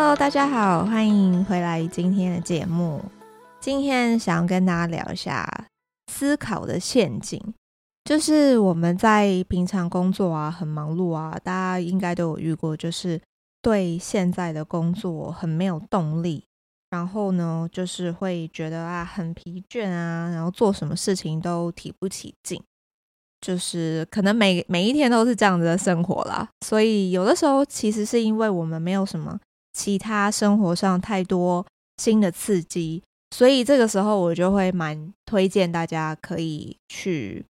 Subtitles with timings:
[0.00, 3.04] Hello，大家好，欢迎回来今天的节目。
[3.58, 5.66] 今天想要跟大家聊一下
[6.06, 7.42] 思考的陷阱，
[8.04, 13.20] 就是我们在平常工作啊，很忙碌啊，大家应该都有遇过，就是
[13.60, 16.44] 对现在的工作很没有动力，
[16.90, 22.62] 然后呢，就是会觉得啊很疲倦啊，然后做什么事情都提不起劲，
[23.40, 26.48] 就是可能每每一天都是这样子的生活啦。
[26.64, 29.36] 所以有的时候其实是因为我们没有什么。
[29.78, 31.64] 其他生活上太多
[31.98, 33.00] 新的刺激，
[33.30, 37.44] 所以这个时候我就会蛮推荐大家可以去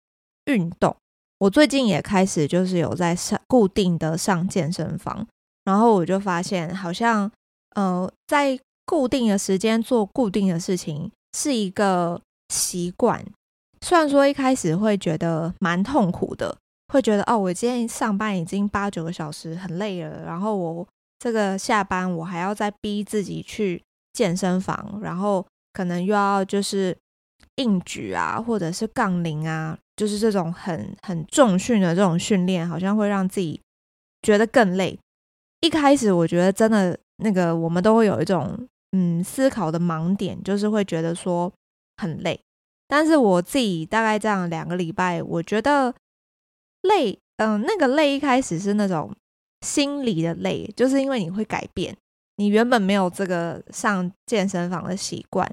[0.45, 0.95] 运动。
[1.39, 5.27] 我最近也开始就是有在上固定的上健身房，
[5.65, 7.31] 然后我就发现好像
[7.75, 12.21] 呃在固定的时间做固定的事情是一个
[12.53, 13.25] 习惯。
[13.81, 16.55] 虽然说一开始会觉得蛮痛苦的，
[16.93, 20.87] 会觉得哦，我今天上班已经八九个小时，很累了，然后我。
[21.19, 26.97] 这个下班我还要再逼自己去健身房，然后可能又要就是
[27.57, 33.61] 硬举啊，或者是杠铃啊，就是这种很很重训的这种训练，好像会让自己
[34.23, 34.97] 觉得更累。
[35.61, 41.53] 一开始我觉得真的那个我们都会有一种嗯思考的盲点，就是会觉得说
[41.97, 42.41] 很累。
[42.87, 45.93] 但是我自己大概这样两个礼拜，我觉得
[46.83, 49.13] 累，嗯，那个累一开始是那种。
[49.69, 51.95] 心理的累，就是因为你会改变，
[52.37, 55.47] 你原本没有这个上健身房的习惯，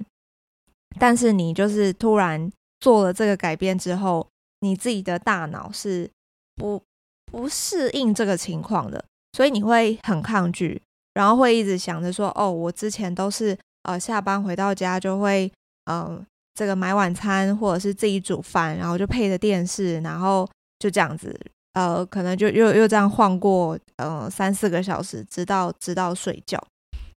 [0.97, 2.49] 但是你就是突然
[2.79, 4.25] 做了这个改变之后，
[4.61, 6.09] 你自己的大脑是
[6.55, 6.81] 不
[7.25, 10.81] 不适应这个情况的，所以你会很抗拒，
[11.13, 15.51] 然后会一直想着说，哦，我之前都是呃下班回到家就会
[15.85, 21.37] 嗯、呃、这个买晚餐或者是自己煮饭，然后就配着电视，然后就这样子。
[21.75, 26.57] 呃，可能就又又这样晃过，呃，三四个小时，直到直到睡觉。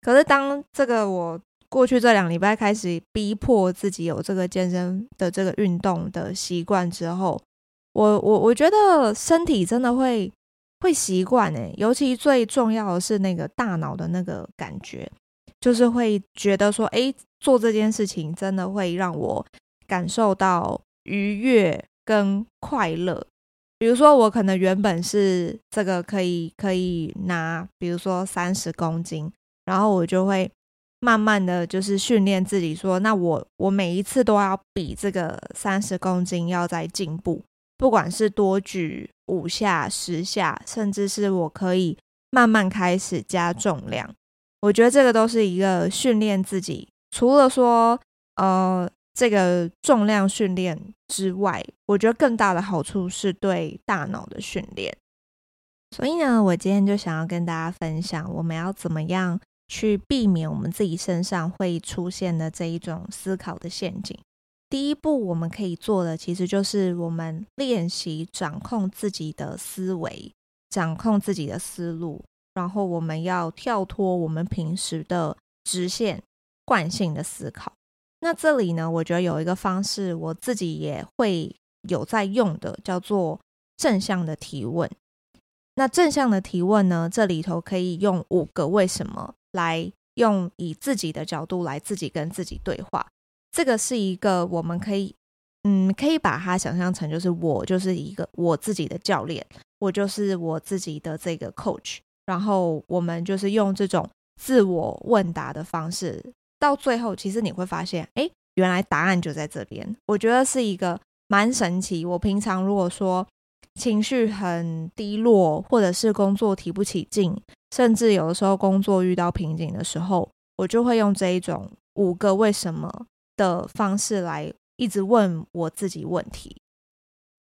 [0.00, 1.38] 可是当这个我
[1.68, 7.38] 过去这两礼拜开始逼迫自己有这个健身的这个运动的习惯之后，
[7.92, 10.32] 我我我觉得身体真的会
[10.80, 15.10] 会习惯诶，尤其最重要的是那个大脑的那个感觉，
[15.60, 19.44] 就是会觉得说，诶，做这件事情真的会让我
[19.86, 23.26] 感受到愉悦跟快乐。
[23.78, 29.30] 比如说，我可能原本是这个可以可以拿，比如说三十公斤，
[29.66, 30.50] 然后我就会
[31.00, 37.42] 慢慢的就是训练自己说，那我我每一次都要比这个三十公斤要再进步，
[37.76, 41.98] 不管是多举五下、十下，甚至是我可以
[42.30, 44.08] 慢慢开始加重量，
[44.62, 48.00] 我觉得这个都是一个训练自己，除了说
[48.36, 48.90] 呃。
[49.16, 50.78] 这个重量训练
[51.08, 54.94] 之外，我觉得更大的好处是对大脑的训练。
[55.92, 64.14] 所以呢，我今天就想要跟大家分享，我们要怎么样去避免我们自己身上会出现的这一种思考的陷阱。
[64.68, 70.30] 第一步，我们可以做的其实就是我们练习掌控自己的思维，
[70.68, 72.22] 掌控自己的思路，
[72.52, 75.34] 然后我们要跳脱我们平时的
[75.64, 76.22] 直线
[76.66, 77.72] 惯性的思考。
[78.20, 81.54] 那这里呢，我觉得有一个方式，我自己也会
[81.88, 83.38] 有在用的，叫做
[83.76, 84.90] 正向的提问。
[85.74, 93.06] 那正向的提问呢，这里头可以用五个为什么来用，以自己的角度来自己跟自己对话。
[93.52, 95.14] 这个是一个我们可以，
[95.64, 99.44] 嗯，可以把它想象成就是我就是一个我自己的教练，
[99.78, 104.08] 我就是我自己的这个 coach，然后我们就是用这种
[104.40, 106.32] 自我问答的方式。
[106.58, 109.96] 到最后，其实你会发现，哎，原来答案就在这边。
[110.06, 112.04] 我觉得是一个蛮神奇。
[112.04, 113.26] 我平常如果说
[113.74, 117.38] 情绪很低落，或者是工作提不起劲，
[117.74, 123.06] 甚至有的时候工作遇到瓶颈的时候，我就会用这一种五个为什么
[123.36, 126.56] 的方式来一直问我自己问题。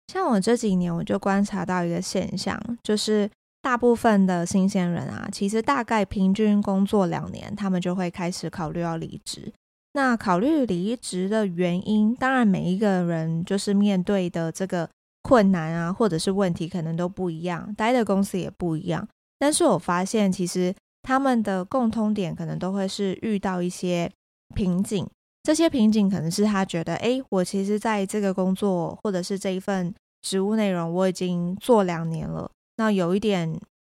[0.08, 3.30] 像我这几年，我就观察到一个现象，就是。
[3.62, 9.52] 大部分的新鲜人啊，其实大概平均工作两年，他们就会开始考虑要离职。
[9.94, 14.88] 那考虑离职的原因，当然每一个人就是面对的这个
[15.22, 19.06] 困难啊，或者是问题可能都不一样，待的公司也不一样。
[19.38, 24.10] 但是我发现，其实他们的共通点可能都会是遇到一些
[24.54, 25.06] 瓶颈。
[25.44, 32.50] 这些瓶颈可能是他觉得，诶，我其实在这个工作或者是这一份职务内容，我已经做两年了。
[32.82, 33.56] 那有一点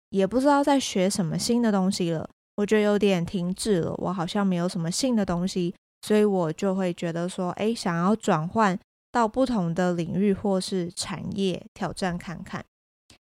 [0.10, 3.94] 也不知道在学什么新的东西了，我觉得有点停滞了。
[4.00, 8.78] 我好像没有什么新的东西，所以我就会觉得说，哎，想要转换
[9.10, 12.62] 到不同的领域或是产业挑战看看。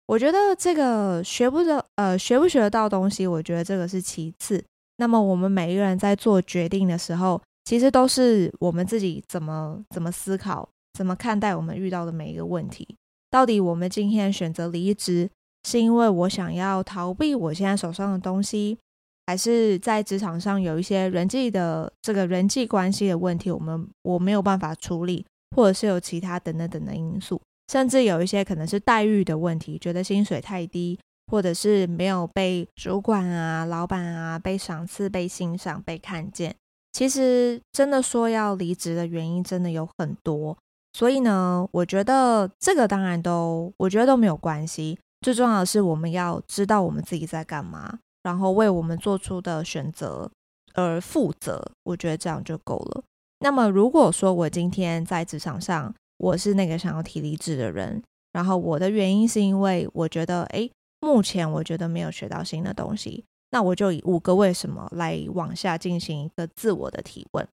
[0.05, 4.63] 我觉得这个学不得，呃，学不学得到东西，我觉得这个是其次。
[4.97, 12.95] 那么我们每一个人在做决定的时候，其实都是我们自己怎么怎么思考，怎么看待我们遇到的每一个问题。
[13.31, 15.29] 到底我们今天选择离职，
[15.67, 18.77] 是因为我想要逃避我现在手上的东西，
[19.25, 25.25] 还是在职场上有一些人际的这个人际关系的问题，我们我没有办法处理，
[25.55, 27.41] 或者是有其他等等等的因素，
[27.71, 30.97] 甚至有一些可能是待遇的问题，觉得薪水太低。
[31.29, 36.55] 或者是没有被主管啊、老板啊被赏赐、被欣赏、被看见。
[36.93, 40.57] 其实真的说要离职的原因真的有很多，
[40.93, 44.97] 所以呢，我觉得这个当然都，我觉得都没有关系。
[45.21, 50.29] 最重要的是我们要知道我们自己在干嘛，然后为我们做出的选择
[50.73, 51.71] 而负责。
[51.83, 53.03] 我觉得这样就够了。
[53.39, 60.71] 那么如果说我今天在职场上我是那个想要提离职的人，然后我的原因是因为我觉得，诶。
[60.99, 67.47] 目前我觉得没有学到新的东西，那我就以五个为什么来往下进行一个自我的提问。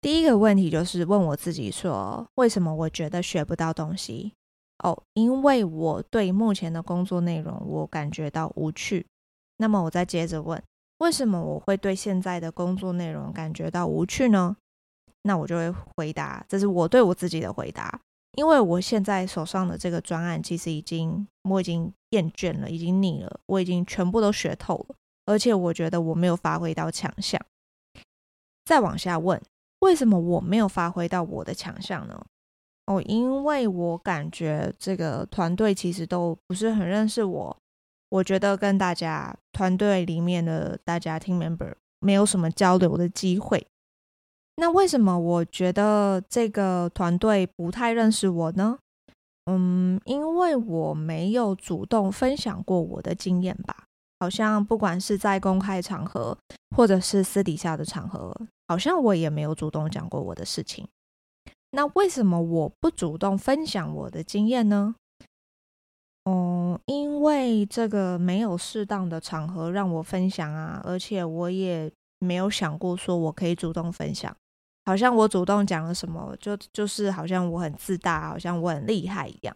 [0.00, 4.32] 第一个问题就是问我自己说，为什么我觉得学不到东西？
[4.86, 9.04] 哦，因为我对目前的工作内容我感觉到无趣。
[9.56, 10.62] 那么我再接着问，
[10.98, 14.56] 为什么我会对现在的工作内容感觉到无趣呢？
[15.22, 18.00] 那我就会回答，这是我对我自己的回答。
[18.36, 24.94] 因为我现在手上的这个专案，其实已经我已经厌倦了，已经腻了，我已经全部都学透了，
[25.24, 27.44] 而且我觉得我没有发挥到强项。
[28.64, 29.42] 再往下问，
[29.80, 32.24] 为什么我没有发挥到我的强项呢？
[32.86, 37.56] 哦，因为我感觉这个团队其实都不是很认识我，
[38.10, 43.66] 我觉得跟大家团队里面的大家 team member 没有什么交流的机会。
[44.56, 48.78] 那为什么我觉得这个团队不太认识我呢？
[49.46, 53.84] 嗯，因为我没有主动分享过我的经验吧。
[54.18, 56.38] 好像不管是在公开场合，
[56.74, 58.34] 或者是私底下的场合，
[58.68, 60.88] 好像我也没有主动讲过我的事情。
[61.76, 64.94] 那为什么我不主动分享我的经验呢？
[66.24, 74.34] 嗯，因为这个没有适当的场合让我分享啊，而且我也没有想过说我可以主动分享。
[74.86, 79.54] 好像我主动讲了什么，就就是好像我很自大，好像我很厉害一样，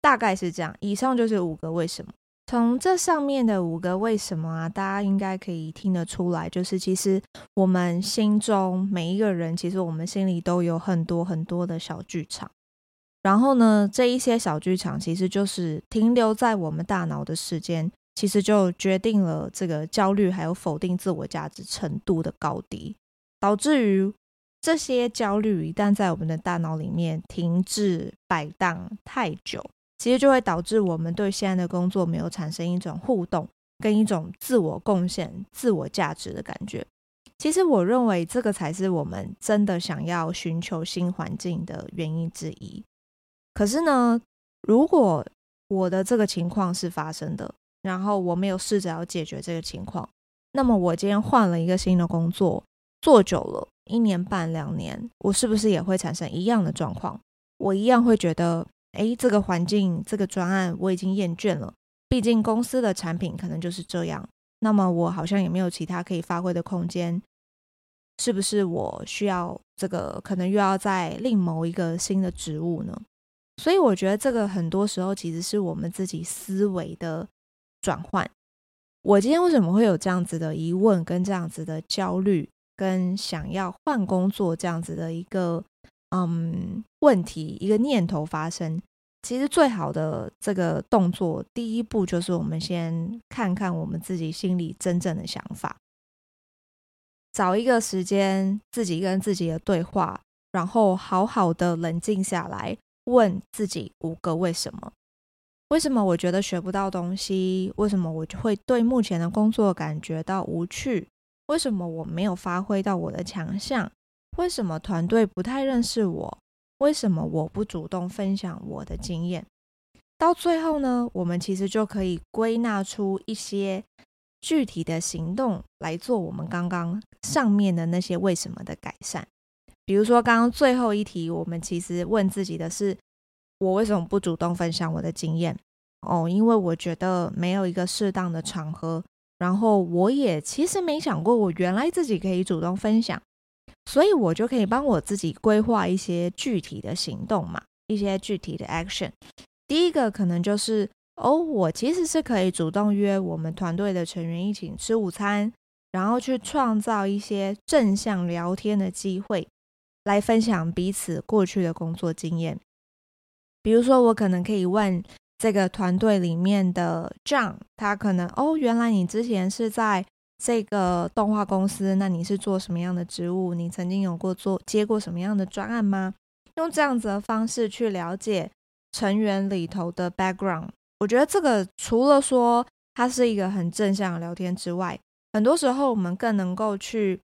[0.00, 0.72] 大概是这样。
[0.78, 2.12] 以上就是五个为什么。
[2.52, 7.18] 从这上面的五个为什么啊，大家应该可以听得出来，就是其实
[7.54, 12.50] 我们心中每一个人，其实我们心里都有很多很多的小剧场。
[13.22, 22.94] 然后呢，这一些小剧场其实就是停留在我们大脑的时间，其实就决定了这个焦虑还有否定自我价值程度的高低。
[23.40, 24.12] 导致于
[24.60, 29.64] 这些焦虑一旦在我们的大脑里面停滞摆荡太久，
[30.02, 36.84] 其实就会导致我们对现在的工作没有产生一种互动跟一种自我贡献、自我价值的感觉。
[37.38, 42.82] 其实我认为这个才是我们真的想要寻求新环境的原因之一。
[43.54, 44.20] 可是呢，
[44.62, 45.24] 如果
[45.68, 50.08] 我的这个情况是发生的，然后我没有试着要解决这个情况，
[50.50, 52.64] 那么我今天换了一个新的工作。
[53.00, 57.20] 做久了，一年半两年，我是不是也会产生一样的状况？
[57.58, 61.72] 我一样会觉得，诶，这个环境，这个专案，我已经厌倦了。
[62.08, 64.28] 毕竟公司的产品可能就是这样，
[64.60, 67.22] 那么我好像也没有其他可以发挥的空间。
[68.18, 70.20] 是不是我需要这个？
[70.22, 72.96] 可能又要再另谋一个新的职务呢？
[73.56, 77.26] 所以我觉得这个很多时候其实是我们自己思维的
[77.80, 78.30] 转换。
[79.02, 82.48] 我今天为什么会有这样子的疑问跟这样子的焦虑？
[82.74, 85.62] 跟想要换工作这样子的一个
[86.14, 88.80] 嗯问题，一个念头发生，
[89.22, 95.76] 其实最好的这个动作，第一步就是我们先看看我们自己心里真正的想法，
[97.32, 100.20] 找一个时间自己跟自己的对话，
[100.52, 102.76] 然后好好的冷静下来，
[103.06, 104.92] 问自己五个为什么？
[105.68, 107.72] 为什么我觉得学不到东西？
[107.76, 111.08] 为什么我就会对目前的工作感觉到无趣？
[111.46, 113.90] 为什么我没有发挥到我的强项？
[114.38, 116.38] 为什么团队不太认识我？
[116.78, 119.44] 为什么我不主动分享我的经验？
[120.18, 123.82] 到最后呢，我们其实就可以归纳出一些
[124.40, 129.26] 具体的行动来做我们刚刚上面的那些为什么的改善。
[129.84, 132.96] 比如说，刚刚最后一题，我们其实问自己的是：
[133.58, 135.56] 我为什么不主动分享我的经验？
[136.02, 139.02] 哦，因为我觉得没有一个适当的场合。
[139.38, 143.20] 然后我也其实没想过，我原来自己可以主动分享，
[143.86, 149.10] 所以我就可以帮我自己规划一些具体的行动嘛，一些具体的 action。
[149.66, 155.52] 第一个可能就是哦，我其实是可以主动约我们团队的成员一起吃午餐，
[155.92, 159.46] 然后去创造一些正向聊天的机会，
[160.04, 162.58] 来分享彼此过去的工作经验。
[163.62, 165.02] 比如说，我可能可以问
[165.38, 170.04] 这个团队里面的 John，他可能哦，原来你之前是在
[170.44, 173.54] 这个动画公司，那你是做什么样的职务？
[173.54, 176.12] 你曾经有过做接过什么样的专案吗？
[176.56, 178.50] 用这样子的方式去了解
[178.90, 180.70] 成员里头的 background。
[180.98, 184.98] 我觉得这个除了说它是一个很正向的聊天之外，
[185.32, 187.20] 很多时候我们更能够去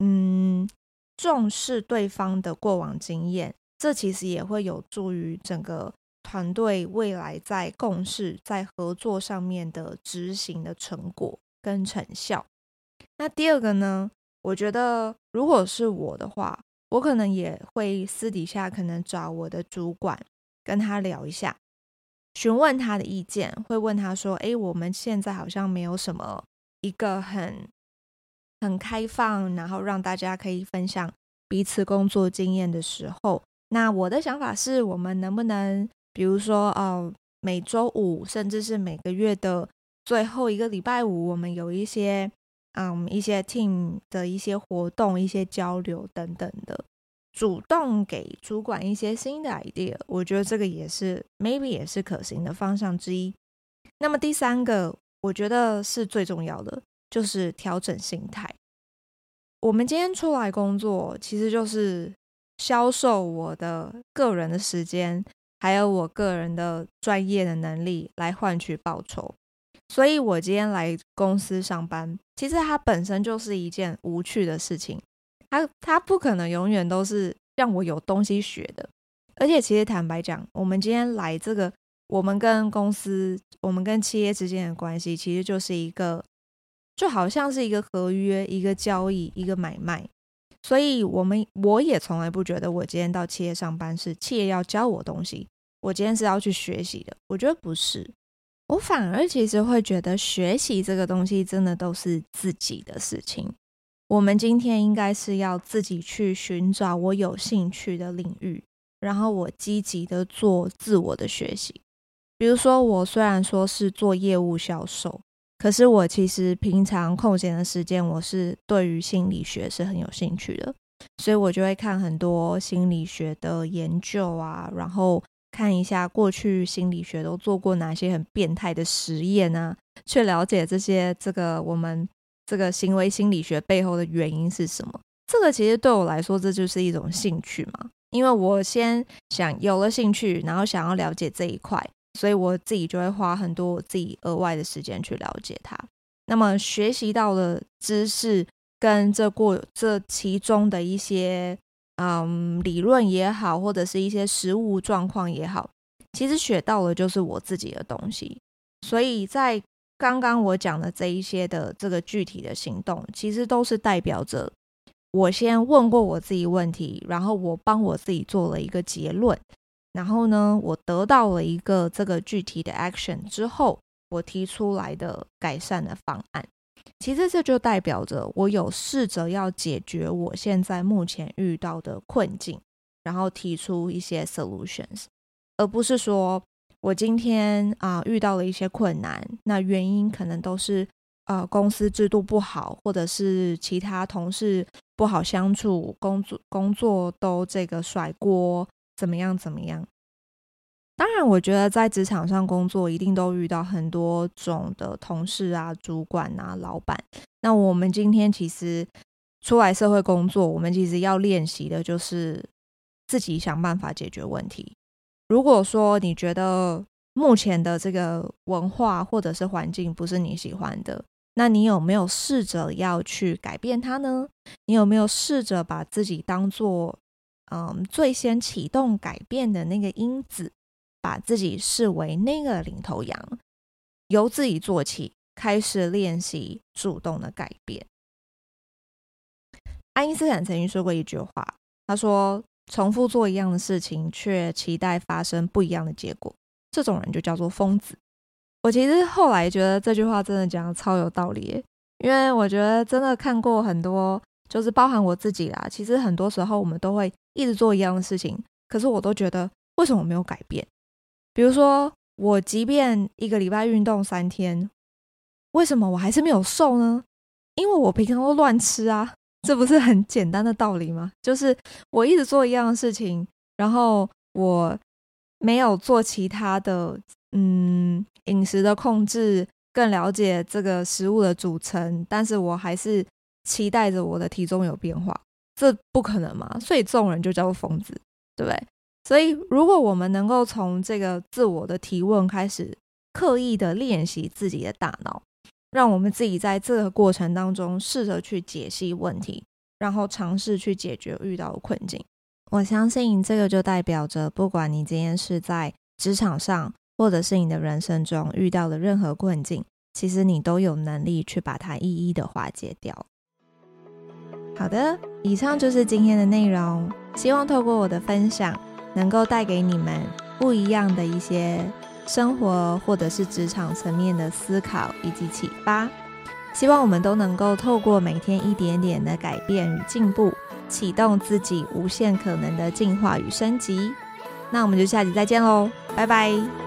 [0.00, 0.68] 嗯
[1.16, 5.94] 重视对方的过往经验，这其实也会有助于整个
[6.24, 12.44] 团队未来在共事、在合作上面的执行的成果跟成效。
[13.18, 14.10] 那第二个呢，
[14.42, 16.58] 我觉得如果是我的话，
[16.90, 20.18] 我可能也会私底下可能找我的主管
[20.62, 21.56] 跟他聊一下。
[22.34, 26.44] 询问他的意见，会问他说：“诶，我们现在好像没有什么
[26.82, 27.66] 一个很
[28.60, 31.10] 很开放，然后让大家可以分享
[31.48, 33.42] 彼此工作经验的时候。
[33.70, 39.68] 那我的想法是，我们能不能，比如说，哦，每周五，甚至是每个月的
[40.04, 42.30] 最后一个礼拜五，我们有一些，
[42.76, 46.84] 嗯，一些 team 的一些活动、一些交流等等的。”
[47.36, 53.34] 主动给主管一些新的 idea，我觉得这个也是 maybe 也是可行的方向之一。
[53.98, 58.48] 那么第三个，我觉得是最重要的，就是调整心态。
[59.60, 62.10] 我们今天出来工作，其实就是
[62.56, 65.22] 销售我的个人的时间，
[65.60, 69.34] 还有我个人的专业的能力来换取报酬。
[69.88, 75.00] 所以我今天来公司上班，其实它本身就是一件无趣的事情。
[75.48, 78.88] 它它不可能永远都是让我有东西学的，
[79.36, 81.72] 而且其实坦白讲，我们今天来这个，
[82.08, 86.22] 我们跟公司、我们跟企业之间的关系，其实就是一个，
[86.96, 90.06] 就好像是一个合约、一个交易、一个买卖。
[90.62, 95.46] 所以，我们我也从来不觉得我今天到企业上班是企业要教我东西，
[95.80, 97.16] 我今天是要去学习的。
[97.28, 98.10] 我觉得不是，
[98.68, 103.52] 我反而其实会觉得学习这个东西真的都是自己的事情。
[104.08, 108.62] 我们今天应该是要自己去寻找我有兴趣的领域，
[109.00, 111.80] 然后我积极的做自我的学习。
[112.38, 115.20] 比如说，我虽然说是做业务销售，
[115.58, 120.74] 可是我其实平常空闲的时间，我是对于心理学是很有兴趣的，
[121.16, 132.08] 所以我就会看很多心理学的研究啊，然后看一下过去心理学都做过哪些很变态的实验啊，去了解这些这个我们。
[132.48, 135.00] 这个行为心理学背后的原因是什么？
[135.26, 137.90] 这个其实对我来说，这就是一种兴趣嘛。
[138.10, 141.84] 因为我先想有了兴趣，然后想要了解这一块，
[142.20, 145.76] 所以我自己就会花很多我自己额外的时间去了解它。
[146.26, 148.46] 那么学习到的知识
[148.78, 151.58] 跟这过这其中的一些
[151.96, 155.68] 嗯理论也好，或者是一些实务状况也好，
[156.12, 158.38] 其实学到的就是我自己的东西。
[158.82, 159.62] 所以在
[159.98, 164.52] 刚刚我讲的这一些的这个具体的行动，其实都是代表着
[165.12, 169.38] 我先问过我自己问题，然后我帮我自己做了一个结论，
[169.94, 173.78] 然后呢，我得到了一个这个具体的 action 之后，
[174.10, 176.46] 我提出来的改善的方案。
[176.98, 182.60] 其实这就代表着我有试着要解决我现在目前遇到的困境，
[183.04, 185.04] 然后提出一些 solutions，
[185.56, 186.42] 而不是说。
[186.82, 190.86] 我今天啊、遇到了一些困难，那原因可能都是
[191.24, 199.84] 呃公司制度不好，或者是其他同事不好相处，工作工作都这个甩锅，怎么样怎么样？
[200.96, 206.98] 当然，我觉得在职场上工作一定都遇到很多种的同事啊、主管啊、老板。
[207.42, 208.86] 那我们今天其实
[209.42, 212.42] 出来社会工作，我们其实要练习的就是
[213.06, 214.74] 自己想办法解决问题。
[215.28, 224.26] 如果说你觉得目前的这个文化或者是环境不是你喜欢的，那你有没有试着要去改变它呢？
[224.64, 226.98] 你有没有试着把自己当做
[227.52, 230.52] 嗯最先启动改变的那个因子，
[231.00, 233.38] 把自己视为那个领头羊，
[234.08, 237.86] 由自己做起，开始练习主动的改变。
[239.94, 242.42] 爱因斯坦曾经说过一句话，他说。
[242.68, 246.34] 重复做一样的事情，却期待发生不一样的结果，
[246.72, 247.96] 这种人就叫做疯子。
[248.64, 251.64] 我其实后来觉得这句话真的讲得超有道理，
[251.98, 255.68] 因为我觉得真的看过很多，就是包含我自己啦。
[255.70, 258.36] 其实很多时候我们都会一直做一样的事情，
[258.66, 260.66] 可是我都觉得为什么没有改变？
[261.36, 264.70] 比如说我即便一个礼拜运动三天，
[265.52, 267.04] 为什么我还是没有瘦呢？
[267.56, 271.12] 因为我平常都乱吃啊，这不是很简单的道理吗？
[271.20, 271.54] 就是
[271.90, 273.28] 我一直做一样的事情，
[273.58, 274.78] 然后我
[275.40, 276.98] 没有做其他的，
[277.32, 283.04] 嗯，饮食的控制，更了解这个食物的组成，但是我还是
[283.44, 285.14] 期待着我的体重有变化，
[285.54, 286.58] 这不可能嘛？
[286.60, 287.92] 所以这种人就叫做疯子，
[288.34, 288.66] 对不对？
[289.06, 292.76] 所以如果我们能够从这个自我的提问开始，
[293.12, 295.22] 刻意的练习自己的大脑。
[295.70, 299.44] 让我们自己在这个过程当中试着去解析问题，
[299.78, 302.02] 然后尝试去解决遇到的困境。
[302.50, 313.06] 我相信这个就代表着，不管你今天是在职场上，或者是你的人生中遇到的任何困境，其实你都有能力去把它一一的化解掉。
[314.56, 316.90] 好的，以上就是今天的内容。
[317.14, 318.58] 希望透过我的分享，
[318.96, 320.02] 能够带给你们
[320.40, 321.64] 不一样的一些。
[322.08, 325.88] 生活或者是职场层面的思考以及启发，
[326.54, 330.32] 希望我们都能够透过每天一点点的改变与进步，
[330.68, 333.92] 启动自己无限可能的进化与升级。
[334.52, 336.65] 那我们就下集再见喽，拜拜。